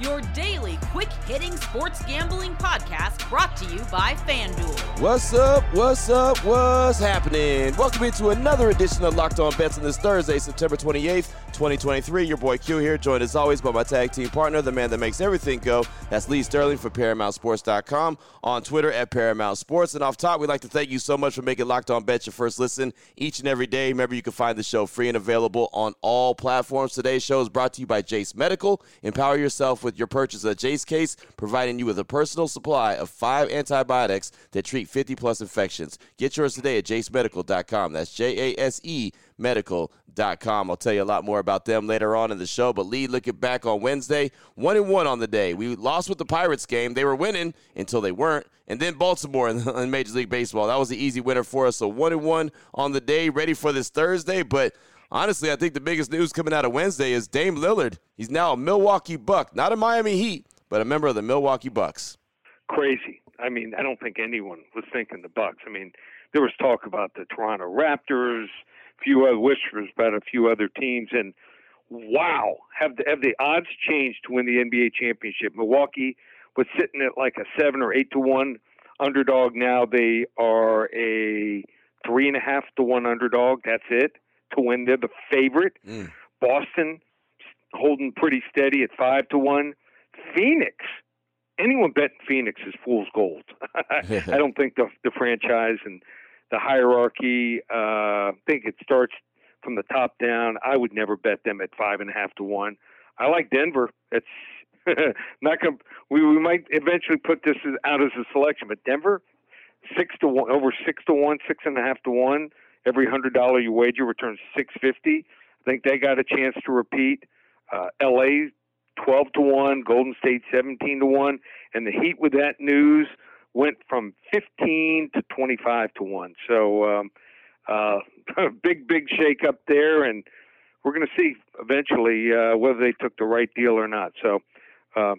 [0.00, 5.00] your daily quick hitting sports gambling podcast brought to you by FanDuel.
[5.00, 5.62] What's up?
[5.72, 6.38] What's up?
[6.44, 7.76] What's happening?
[7.76, 11.32] Welcome into another edition of Locked On Bets on this Thursday, September 28th.
[11.54, 12.24] 2023.
[12.24, 14.98] Your boy Q here, joined as always by my tag team partner, the man that
[14.98, 15.84] makes everything go.
[16.10, 19.94] That's Lee Sterling for ParamountSports.com on Twitter at Paramount Sports.
[19.94, 22.26] And off top, we'd like to thank you so much for making Locked On Bets
[22.26, 23.88] your first listen each and every day.
[23.88, 26.92] Remember, you can find the show free and available on all platforms.
[26.92, 28.82] Today's show is brought to you by Jase Medical.
[29.02, 33.10] Empower yourself with your purchase of Jase Case, providing you with a personal supply of
[33.10, 35.98] five antibiotics that treat 50 plus infections.
[36.16, 37.92] Get yours today at jasemedical.com.
[37.92, 40.70] That's J A S E medical.com.
[40.70, 42.72] I'll tell you a lot more about them later on in the show.
[42.72, 45.54] But Lee, looking back on Wednesday, one and one on the day.
[45.54, 46.94] We lost with the Pirates game.
[46.94, 48.46] They were winning until they weren't.
[48.66, 50.68] And then Baltimore in Major League Baseball.
[50.68, 51.76] That was the easy winner for us.
[51.76, 54.42] So one and one on the day, ready for this Thursday.
[54.42, 54.74] But
[55.14, 57.98] honestly, I think the biggest news coming out of Wednesday is Dame Lillard.
[58.16, 61.70] He's now a Milwaukee Buck, not a Miami Heat, but a member of the Milwaukee
[61.70, 62.18] Bucks.
[62.68, 63.22] Crazy.
[63.38, 65.58] I mean, I don't think anyone was thinking the Bucks.
[65.66, 65.92] I mean,
[66.32, 70.68] there was talk about the Toronto Raptors a few other whispers about a few other
[70.68, 71.32] teams, and
[71.90, 75.54] wow, have the have the odds changed to win the NBA championship?
[75.54, 76.16] Milwaukee
[76.56, 78.56] was sitting at like a seven or eight to one
[79.00, 79.54] underdog.
[79.54, 81.64] Now they are a
[82.06, 83.60] three and a half to one underdog.
[83.64, 84.12] That's it
[84.56, 84.84] to win.
[84.84, 85.74] They're the favorite.
[85.86, 86.10] Mm.
[86.40, 87.00] Boston
[87.72, 89.74] holding pretty steady at five to one.
[90.34, 90.76] Phoenix.
[91.58, 93.44] Anyone betting Phoenix is fool's gold.
[93.90, 96.02] I don't think the the franchise and
[96.50, 97.60] the hierarchy.
[97.72, 99.14] Uh, I think it starts
[99.62, 100.56] from the top down.
[100.64, 102.76] I would never bet them at five and a half to one.
[103.18, 103.90] I like Denver.
[104.10, 104.26] It's
[105.42, 105.78] not going.
[106.10, 109.22] We we might eventually put this out as a selection, but Denver
[109.96, 112.50] six to one over six to one, six and a half to one.
[112.86, 115.24] Every hundred dollar you wager returns six fifty.
[115.60, 117.24] I think they got a chance to repeat.
[117.72, 118.50] Uh, L.A.
[119.02, 121.38] twelve to one, Golden State seventeen to one,
[121.72, 123.08] and the Heat with that news
[123.54, 126.34] went from 15 to 25 to 1.
[126.48, 127.10] So, um,
[127.68, 127.98] uh,
[128.62, 130.02] big, big shake up there.
[130.02, 130.24] And
[130.82, 134.12] we're going to see eventually uh, whether they took the right deal or not.
[134.20, 134.40] So,
[134.96, 135.14] uh,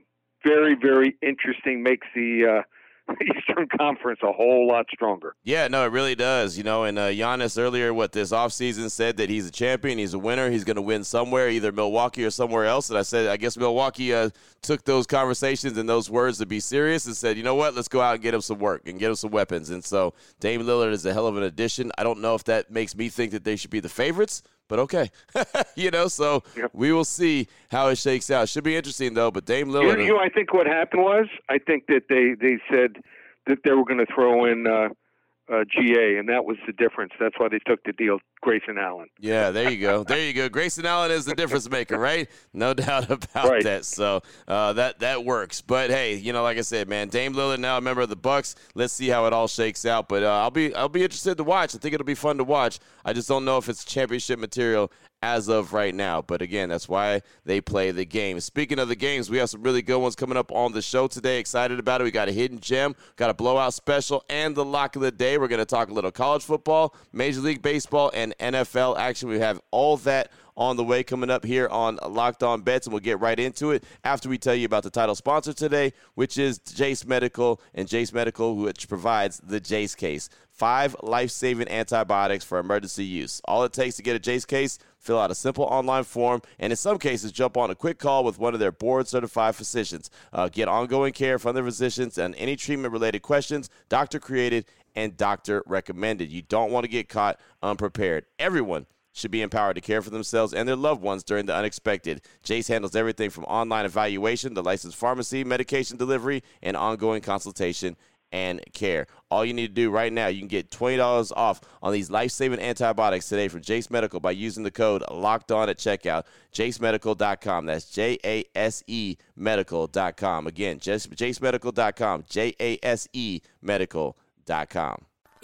[0.45, 1.81] very, very interesting.
[1.81, 2.61] Makes the uh,
[3.21, 5.35] Eastern Conference a whole lot stronger.
[5.43, 6.57] Yeah, no, it really does.
[6.57, 10.13] You know, and uh, Giannis earlier, what this offseason said that he's a champion, he's
[10.13, 12.89] a winner, he's going to win somewhere, either Milwaukee or somewhere else.
[12.89, 14.29] And I said, I guess Milwaukee uh,
[14.61, 17.87] took those conversations and those words to be serious and said, you know what, let's
[17.87, 19.69] go out and get him some work and get him some weapons.
[19.69, 21.91] And so Dame Lillard is a hell of an addition.
[21.97, 24.79] I don't know if that makes me think that they should be the favorites but
[24.79, 25.09] okay,
[25.75, 26.07] you know.
[26.07, 26.71] So yep.
[26.73, 28.49] we will see how it shakes out.
[28.49, 29.31] Should be interesting though.
[29.31, 32.59] But Dame Lillard, you know, I think what happened was I think that they they
[32.69, 33.03] said
[33.47, 34.89] that they were going to throw in uh,
[35.51, 37.13] uh, GA, and that was the difference.
[37.19, 39.07] That's why they took the deal, Grayson Allen.
[39.19, 40.03] Yeah, there you go.
[40.15, 40.47] There you go.
[40.49, 42.29] Grayson Allen is the difference maker, right?
[42.53, 43.63] No doubt about right.
[43.63, 43.85] that.
[43.85, 45.61] So uh, that that works.
[45.61, 48.15] But hey, you know, like I said, man, Dame Lillard now a member of the
[48.15, 48.55] Bucks.
[48.75, 50.07] Let's see how it all shakes out.
[50.07, 51.75] But uh, I'll be I'll be interested to watch.
[51.75, 52.79] I think it'll be fun to watch.
[53.03, 54.91] I just don't know if it's championship material
[55.25, 56.21] as of right now.
[56.21, 58.39] But again, that's why they play the game.
[58.39, 61.07] Speaking of the games, we have some really good ones coming up on the show
[61.07, 61.39] today.
[61.39, 62.03] Excited about it.
[62.03, 65.39] We got a hidden gem, got a blowout special, and the lock of the day.
[65.39, 69.27] We're going to talk a little college football, Major League Baseball, and NFL action.
[69.27, 72.93] We have all that on the way coming up here on Locked On Bets, and
[72.93, 76.37] we'll get right into it after we tell you about the title sponsor today, which
[76.37, 80.29] is Jase Medical, and Jase Medical, which provides the Jase case.
[80.49, 83.41] Five life saving antibiotics for emergency use.
[83.43, 86.73] All it takes to get a Jase case fill out a simple online form, and
[86.73, 90.09] in some cases, jump on a quick call with one of their board certified physicians.
[90.33, 94.65] Uh, get ongoing care from their physicians and any treatment related questions, doctor created
[94.95, 96.31] and doctor recommended.
[96.31, 98.25] You don't want to get caught unprepared.
[98.39, 102.21] Everyone should be empowered to care for themselves and their loved ones during the unexpected.
[102.43, 107.95] Jase handles everything from online evaluation to licensed pharmacy, medication delivery, and ongoing consultation
[108.33, 109.07] and care.
[109.31, 112.59] All you need to do right now, you can get $20 off on these life-saving
[112.59, 116.23] antibiotics today from Jase Medical by using the code locked on at checkout.
[116.53, 117.67] JaseMedical.com.
[117.67, 120.47] That's J-A-S-E medical.com.
[120.47, 122.25] Again, JaseMedical.com.
[122.27, 125.05] J-A-S-E medical.com.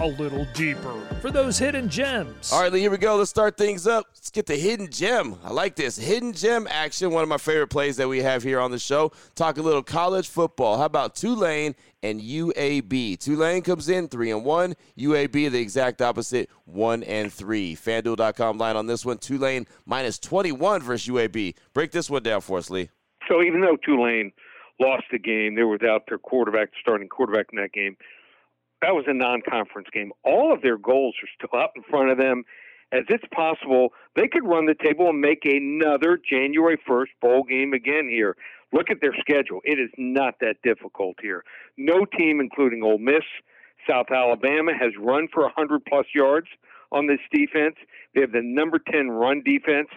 [0.00, 2.50] a little deeper for those hidden gems.
[2.52, 3.16] All right, Lee, here we go.
[3.16, 4.06] Let's start things up.
[4.14, 5.36] Let's get the hidden gem.
[5.44, 5.98] I like this.
[5.98, 9.12] Hidden gem action, one of my favorite plays that we have here on the show.
[9.34, 10.78] Talk a little college football.
[10.78, 13.18] How about Tulane and UAB?
[13.18, 17.76] Tulane comes in 3 and 1, UAB the exact opposite, 1 and 3.
[17.76, 19.18] FanDuel.com line on this one.
[19.18, 21.54] Tulane minus 21 versus UAB.
[21.74, 22.88] Break this one down for us, Lee.
[23.28, 24.32] So even though Tulane
[24.80, 27.98] lost the game, they were without their quarterback, starting quarterback in that game
[28.82, 30.12] that was a non-conference game.
[30.24, 32.44] All of their goals are still out in front of them.
[32.92, 37.72] As it's possible, they could run the table and make another January 1st bowl game
[37.72, 38.36] again here.
[38.72, 39.60] Look at their schedule.
[39.64, 41.44] It is not that difficult here.
[41.76, 43.22] No team, including Ole Miss,
[43.88, 46.48] South Alabama, has run for 100 plus yards
[46.90, 47.76] on this defense.
[48.14, 49.88] They have the number 10 run defense,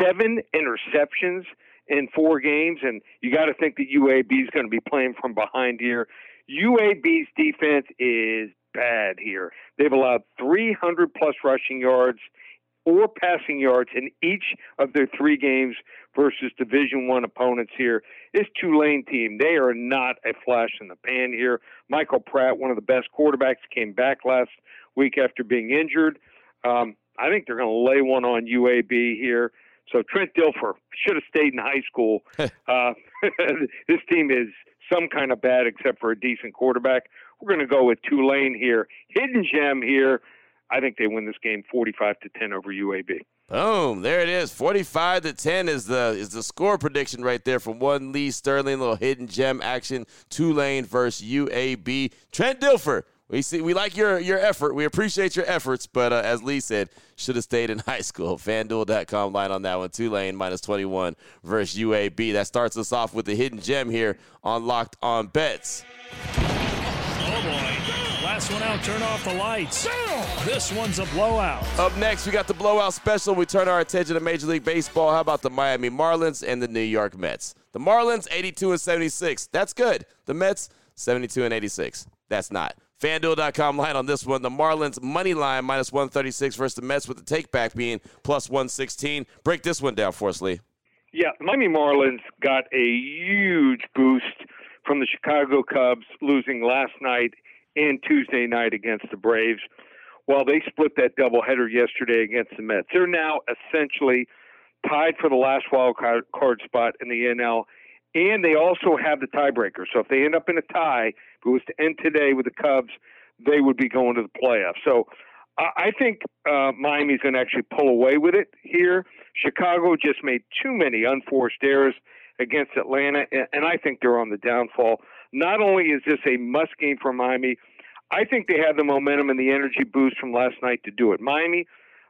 [0.00, 1.44] seven interceptions
[1.88, 5.14] in four games, and you got to think that UAB is going to be playing
[5.18, 6.08] from behind here.
[6.50, 9.52] UAB's defense is bad here.
[9.76, 12.18] They've allowed 300 plus rushing yards
[12.84, 14.44] or passing yards in each
[14.78, 15.76] of their three games
[16.16, 18.02] versus Division One opponents here.
[18.32, 21.60] This Tulane team, they are not a flash in the pan here.
[21.90, 24.50] Michael Pratt, one of the best quarterbacks, came back last
[24.96, 26.18] week after being injured.
[26.64, 29.52] Um, I think they're going to lay one on UAB here.
[29.92, 32.20] So Trent Dilfer should have stayed in high school.
[32.38, 32.92] uh,
[33.88, 34.48] this team is
[34.92, 37.04] some kind of bad except for a decent quarterback.
[37.40, 38.88] We're going to go with Tulane here.
[39.08, 40.20] Hidden gem here.
[40.70, 43.20] I think they win this game 45 to 10 over UAB.
[43.48, 44.02] Boom!
[44.02, 44.52] There it is.
[44.52, 48.78] Forty-five to ten is the is the score prediction right there from one Lee Sterling.
[48.78, 50.04] Little hidden gem action.
[50.28, 52.12] Tulane versus UAB.
[52.30, 54.74] Trent Dilfer we see we like your your effort.
[54.74, 58.38] We appreciate your efforts, but uh, as Lee said, should have stayed in high school.
[58.38, 59.90] FanDuel.com line on that one.
[59.90, 61.14] Tulane minus 21
[61.44, 62.32] versus UAB.
[62.32, 65.84] That starts us off with the hidden gem here on Locked On Bets.
[66.36, 68.24] Oh boy.
[68.24, 69.88] Last one out, turn off the lights.
[70.44, 71.64] This one's a blowout.
[71.78, 73.34] Up next, we got the blowout special.
[73.34, 75.10] We turn our attention to Major League Baseball.
[75.12, 77.54] How about the Miami Marlins and the New York Mets?
[77.72, 79.48] The Marlins 82 and 76.
[79.48, 80.06] That's good.
[80.26, 82.06] The Mets 72 and 86.
[82.28, 82.76] That's not.
[83.00, 84.42] FanDuel.com line on this one.
[84.42, 88.50] The Marlins money line minus 136 versus the Mets with the take back being plus
[88.50, 89.26] 116.
[89.44, 90.60] Break this one down for us, Lee.
[91.12, 94.24] Yeah, Miami Marlins got a huge boost
[94.84, 97.34] from the Chicago Cubs losing last night
[97.76, 99.60] and Tuesday night against the Braves.
[100.26, 104.26] While they split that doubleheader yesterday against the Mets, they're now essentially
[104.88, 107.64] tied for the last wild card spot in the NL
[108.14, 109.84] and they also have the tiebreaker.
[109.92, 112.46] So if they end up in a tie, if it was to end today with
[112.46, 112.90] the Cubs,
[113.44, 114.82] they would be going to the playoffs.
[114.84, 115.06] So
[115.58, 119.04] I think uh, Miami's going to actually pull away with it here.
[119.34, 121.94] Chicago just made too many unforced errors
[122.38, 125.00] against Atlanta, and I think they're on the downfall.
[125.32, 127.56] Not only is this a must game for Miami,
[128.12, 131.12] I think they have the momentum and the energy boost from last night to do
[131.12, 131.20] it.
[131.20, 131.66] Miami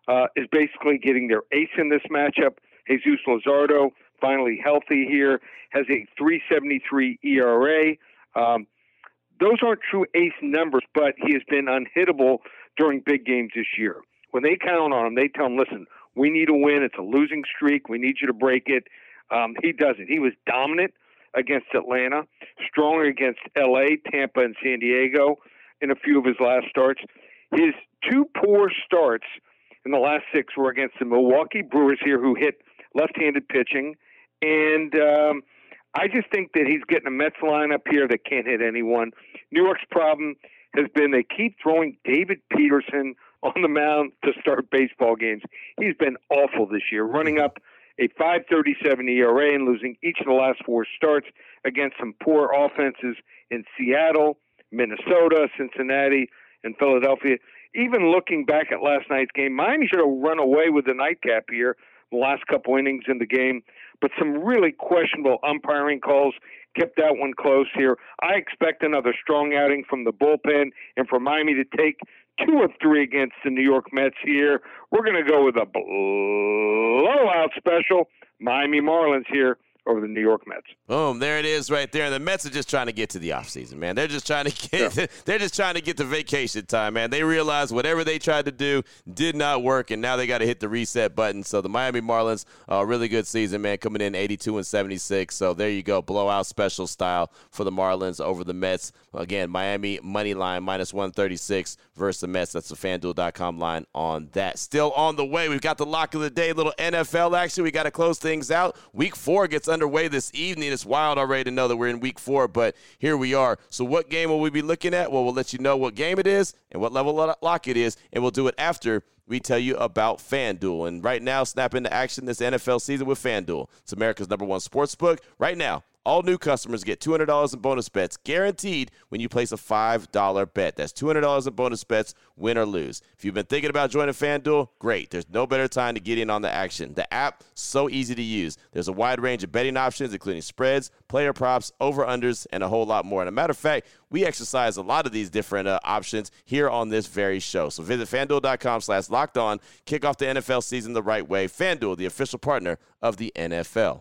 [0.07, 2.57] uh, is basically getting their ace in this matchup,
[2.87, 7.95] Jesus Luzardo finally healthy here, has a 373 ERA.
[8.35, 8.67] Um,
[9.41, 12.39] those aren't true ace numbers, but he has been unhittable
[12.77, 13.97] during big games this year.
[14.31, 16.83] When they count on him, they tell him, listen, we need a win.
[16.83, 17.89] It's a losing streak.
[17.89, 18.85] We need you to break it.
[19.31, 20.09] Um, he doesn't.
[20.09, 20.93] He was dominant
[21.35, 22.23] against Atlanta,
[22.69, 25.37] stronger against LA, Tampa, and San Diego
[25.81, 27.01] in a few of his last starts.
[27.53, 27.75] His
[28.11, 29.27] two poor starts
[29.85, 32.61] in the last six were against the Milwaukee Brewers here, who hit
[32.95, 33.95] left handed pitching
[34.43, 35.43] and um,
[35.95, 39.13] I just think that he's getting a Mets lineup here that can't hit anyone.
[39.51, 40.37] New York's problem
[40.75, 45.43] has been they keep throwing David Peterson on the mound to start baseball games.
[45.79, 47.59] He's been awful this year, running up
[47.99, 51.27] a 5.37 ERA and losing each of the last four starts
[51.65, 53.17] against some poor offenses
[53.51, 54.39] in Seattle,
[54.71, 56.29] Minnesota, Cincinnati,
[56.63, 57.37] and Philadelphia.
[57.75, 61.45] Even looking back at last night's game, Miami should have run away with the nightcap
[61.51, 61.77] here
[62.11, 63.63] the last couple innings in the game
[64.01, 66.35] but some really questionable umpiring calls.
[66.79, 67.97] kept that one close here.
[68.23, 71.99] I expect another strong outing from the bullpen and for Miami to take
[72.47, 74.61] two of three against the New York Mets here.
[74.93, 78.09] We're going to go with a blowout special.
[78.41, 79.59] Miami Marlins here
[79.89, 80.67] over the New York Mets.
[80.87, 82.05] Boom, there it is right there.
[82.05, 83.97] And the Mets are just trying to get to the offseason, man.
[83.97, 85.07] They're just trying to get yeah.
[85.25, 87.11] they're just trying to get to vacation time, man.
[87.11, 90.47] They realize whatever they tried to do did not work and now they got to
[90.47, 91.43] hit the reset button.
[91.43, 95.35] So the Miami Marlins, a uh, really good season, man, coming in 82 and 76.
[95.35, 98.93] So there you go, blowout special style for the Marlins over the Mets.
[99.15, 102.53] Again, Miami money line minus 136 versus the Mets.
[102.53, 104.59] That's the fanduel.com line on that.
[104.59, 105.49] Still on the way.
[105.49, 107.65] We've got the lock of the day, little NFL action.
[107.65, 108.77] We got to close things out.
[108.93, 110.73] Week 4 gets underway this evening.
[110.73, 113.61] It's wild already to know that we're in week four, but here we are.
[113.71, 115.13] So, what game will we be looking at?
[115.13, 117.77] Well, we'll let you know what game it is and what level of lock it
[117.77, 120.89] is, and we'll do it after we tell you about FanDuel.
[120.89, 123.69] And right now, snap into action this NFL season with FanDuel.
[123.83, 125.21] It's America's number one sports book.
[125.39, 129.57] Right now, all new customers get $200 in bonus bets guaranteed when you place a
[129.57, 130.75] $5 bet.
[130.75, 133.03] That's $200 in bonus bets, win or lose.
[133.19, 135.11] If you've been thinking about joining FanDuel, great.
[135.11, 136.95] There's no better time to get in on the action.
[136.95, 138.57] The app, so easy to use.
[138.73, 142.87] There's a wide range of betting options, including spreads, player props, over-unders, and a whole
[142.87, 143.21] lot more.
[143.21, 146.71] And a matter of fact, we exercise a lot of these different uh, options here
[146.71, 147.69] on this very show.
[147.69, 149.61] So visit fanduel.com slash locked on.
[149.85, 151.49] Kick off the NFL season the right way.
[151.49, 154.01] FanDuel, the official partner of the NFL.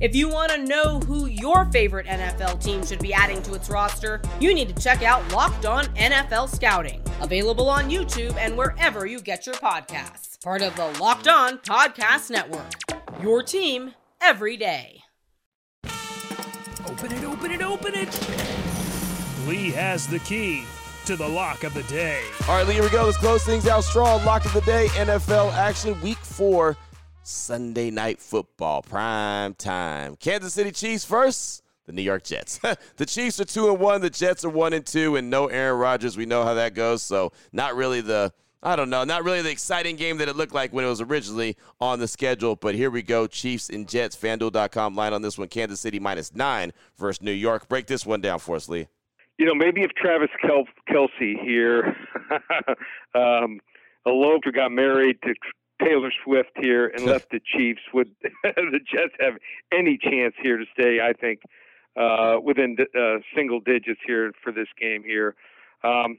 [0.00, 3.68] If you want to know who your favorite NFL team should be adding to its
[3.68, 9.06] roster, you need to check out Locked On NFL Scouting, available on YouTube and wherever
[9.06, 10.40] you get your podcasts.
[10.40, 12.74] Part of the Locked On Podcast Network.
[13.20, 15.02] Your team every day.
[16.86, 19.48] Open it, open it, open it.
[19.48, 20.62] Lee has the key
[21.06, 22.22] to the lock of the day.
[22.42, 23.06] All right, Lee, here we go.
[23.06, 24.24] Let's close things out strong.
[24.24, 26.76] Lock of the day, NFL action, week four
[27.28, 30.16] Sunday night football, prime time.
[30.16, 31.62] Kansas City Chiefs first.
[31.84, 32.58] The New York Jets.
[32.96, 34.00] the Chiefs are two and one.
[34.00, 36.16] The Jets are one and two, and no Aaron Rodgers.
[36.16, 37.02] We know how that goes.
[37.02, 38.32] So not really the
[38.62, 41.02] I don't know, not really the exciting game that it looked like when it was
[41.02, 42.56] originally on the schedule.
[42.56, 43.26] But here we go.
[43.26, 44.16] Chiefs and Jets.
[44.16, 45.48] FanDuel.com line on this one.
[45.48, 47.68] Kansas City minus nine versus New York.
[47.68, 48.88] Break this one down for us, Lee.
[49.36, 51.94] You know, maybe if Travis Kel- Kelce here,
[53.14, 53.60] um,
[54.06, 55.34] eloped or got married to
[55.82, 57.80] Taylor Swift here and left the Chiefs.
[57.94, 58.10] Would
[58.42, 59.34] the Jets have
[59.72, 60.98] any chance here to stay?
[61.00, 61.40] I think
[61.98, 65.34] uh, within uh, single digits here for this game here.
[65.82, 66.18] Um,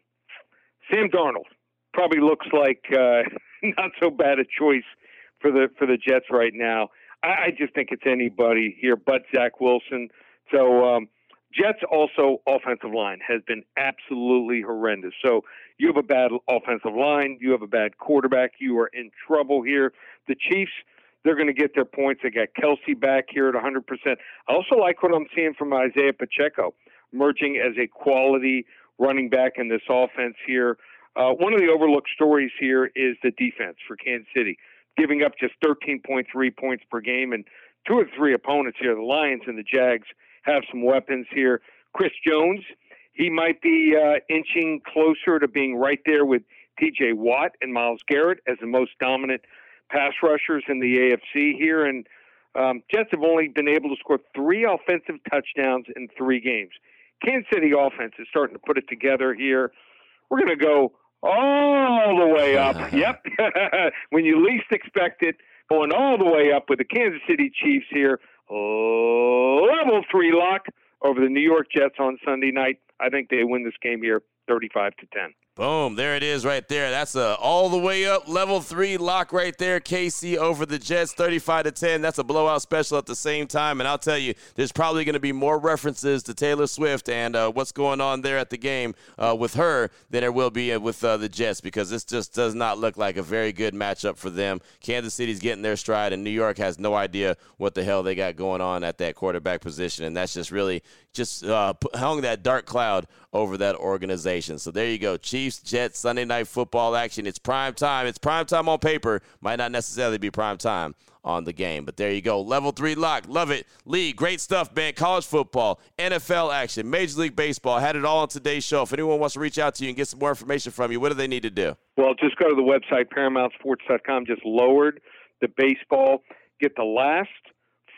[0.92, 1.50] Sam Darnold
[1.94, 3.22] probably looks like uh,
[3.63, 4.84] not so bad a choice
[5.39, 6.89] for the for the Jets right now.
[7.24, 10.10] I, I just think it's anybody here but Zach Wilson.
[10.54, 11.08] So um,
[11.53, 15.13] Jets also offensive line has been absolutely horrendous.
[15.24, 15.41] So
[15.77, 19.63] you have a bad offensive line, you have a bad quarterback, you are in trouble
[19.63, 19.94] here.
[20.27, 20.72] The Chiefs,
[21.24, 22.22] they're going to get their points.
[22.24, 23.82] They got Kelce back here at 100%.
[24.48, 26.74] I also like what I'm seeing from Isaiah Pacheco,
[27.12, 28.65] emerging as a quality
[29.00, 30.77] running back in this offense here.
[31.15, 34.58] Uh, one of the overlooked stories here is the defense for Kansas City,
[34.98, 36.25] giving up just 13.3
[36.58, 37.46] points per game, and
[37.88, 40.08] two or three opponents here, the Lions and the Jags
[40.43, 41.62] have some weapons here.
[41.93, 42.62] Chris Jones,
[43.13, 46.43] he might be uh, inching closer to being right there with
[46.79, 47.13] T.J.
[47.13, 49.41] Watt and Myles Garrett as the most dominant
[49.89, 50.98] pass rushers in the
[51.36, 51.86] AFC here.
[51.86, 52.08] And
[52.55, 56.72] um, Jets have only been able to score three offensive touchdowns in three games.
[57.24, 59.72] Kansas City offense is starting to put it together here.
[60.29, 62.93] We're going to go all the way up.
[62.93, 63.24] yep.
[64.10, 65.36] when you least expect it,
[65.69, 68.19] going all the way up with the Kansas City Chiefs here
[68.50, 70.65] level three lock
[71.01, 72.79] over the New York Jets on Sunday night.
[73.00, 75.34] I think they win this game here 35 to 10.
[75.60, 76.89] Boom, there it is right there.
[76.89, 79.82] That's a all the way up level three lock right there.
[79.82, 82.01] KC over the Jets, 35 to 10.
[82.01, 83.82] That's a blowout special at the same time.
[83.82, 87.36] And I'll tell you, there's probably going to be more references to Taylor Swift and
[87.36, 90.78] uh, what's going on there at the game uh, with her than there will be
[90.78, 94.16] with uh, the Jets because this just does not look like a very good matchup
[94.16, 94.62] for them.
[94.80, 98.16] Kansas City's getting their stride, and New York has no idea what the hell they
[98.16, 100.06] got going on at that quarterback position.
[100.06, 104.58] And that's just really just uh, hung that dark cloud over that organization.
[104.58, 105.18] So there you go.
[105.18, 107.25] Chiefs, Jets, Sunday night football action.
[107.25, 108.06] It's prime time.
[108.06, 109.22] It's prime time on paper.
[109.41, 111.86] Might not necessarily be prime time on the game.
[111.86, 112.41] But there you go.
[112.41, 113.24] Level three lock.
[113.27, 113.65] Love it.
[113.86, 114.94] Lee, great stuff, man.
[114.94, 117.79] College football, NFL action, Major League Baseball.
[117.79, 118.84] Had it all on today's show.
[118.84, 121.00] If anyone wants to reach out to you and get some more information from you,
[121.00, 121.75] what do they need to do?
[121.98, 124.25] Well, just go to the website, ParamountSports.com.
[124.25, 125.01] Just lowered
[125.41, 126.24] the baseball.
[126.62, 127.29] Get the last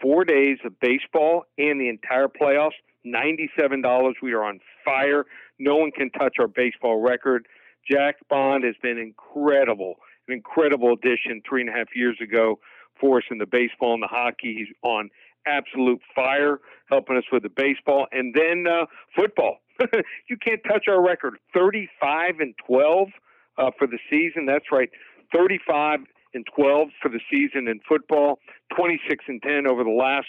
[0.02, 2.72] four days of baseball and the entire playoffs.
[3.06, 4.14] $97.
[4.22, 5.26] We are on fire.
[5.62, 7.48] No one can touch our baseball record.
[7.90, 9.96] Jack Bond has been incredible,
[10.28, 12.60] an incredible addition three and a half years ago
[13.00, 14.56] for us in the baseball and the hockey.
[14.58, 15.12] He's on
[15.46, 18.08] absolute fire, helping us with the baseball.
[18.12, 19.58] And then uh, football.
[20.30, 23.08] you can't touch our record 35 and 12
[23.60, 24.48] uh, for the season.
[24.48, 24.90] That's right,
[25.32, 26.00] 35
[26.34, 28.40] and 12 for the season in football,
[28.76, 30.28] 26 and 10 over the last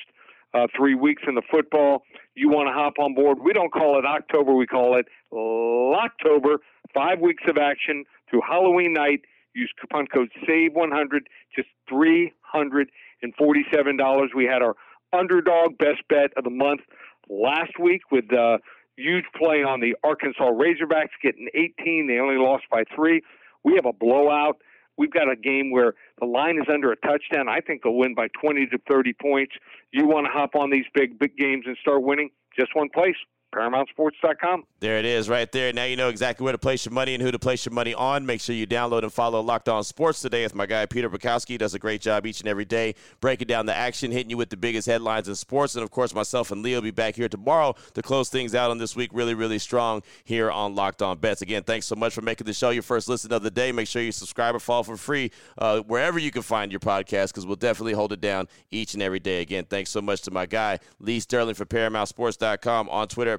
[0.55, 2.03] uh, three weeks in the football.
[2.35, 3.39] You want to hop on board?
[3.43, 6.59] We don't call it October, we call it October.
[6.95, 9.23] Five weeks of action through Halloween night.
[9.55, 11.21] Use coupon code SAVE100,
[11.55, 14.35] just $347.
[14.35, 14.75] We had our
[15.13, 16.81] underdog best bet of the month
[17.29, 18.59] last week with uh,
[18.97, 22.09] huge play on the Arkansas Razorbacks getting 18.
[22.09, 23.23] They only lost by three.
[23.65, 24.59] We have a blowout.
[24.99, 27.49] We've got a game where the line is under a touchdown.
[27.49, 29.55] I think they'll win by 20 to 30 points.
[29.91, 32.31] You want to hop on these big, big games and start winning?
[32.59, 33.17] Just one place.
[33.53, 34.65] ParamountSports.com.
[34.81, 35.73] There it is, right there.
[35.73, 37.95] Now you know exactly where to place your money and who to place your money
[37.95, 38.27] on.
[38.27, 41.59] Make sure you download and follow Locked On Sports today with my guy Peter Bukowski.
[41.59, 44.51] Does a great job each and every day breaking down the action, hitting you with
[44.51, 45.75] the biggest headlines in sports.
[45.75, 48.71] And of course, myself and Leo will be back here tomorrow to close things out
[48.71, 49.11] on this week.
[49.13, 51.43] Really, really strong here on Locked On Bets.
[51.43, 53.73] Again, thanks so much for making the show your first listen of the day.
[53.73, 57.29] Make sure you subscribe or follow for free uh, wherever you can find your podcast
[57.29, 59.41] because we'll definitely hold it down each and every day.
[59.43, 63.39] Again, thanks so much to my guy Lee Sterling for ParamountSports.com on Twitter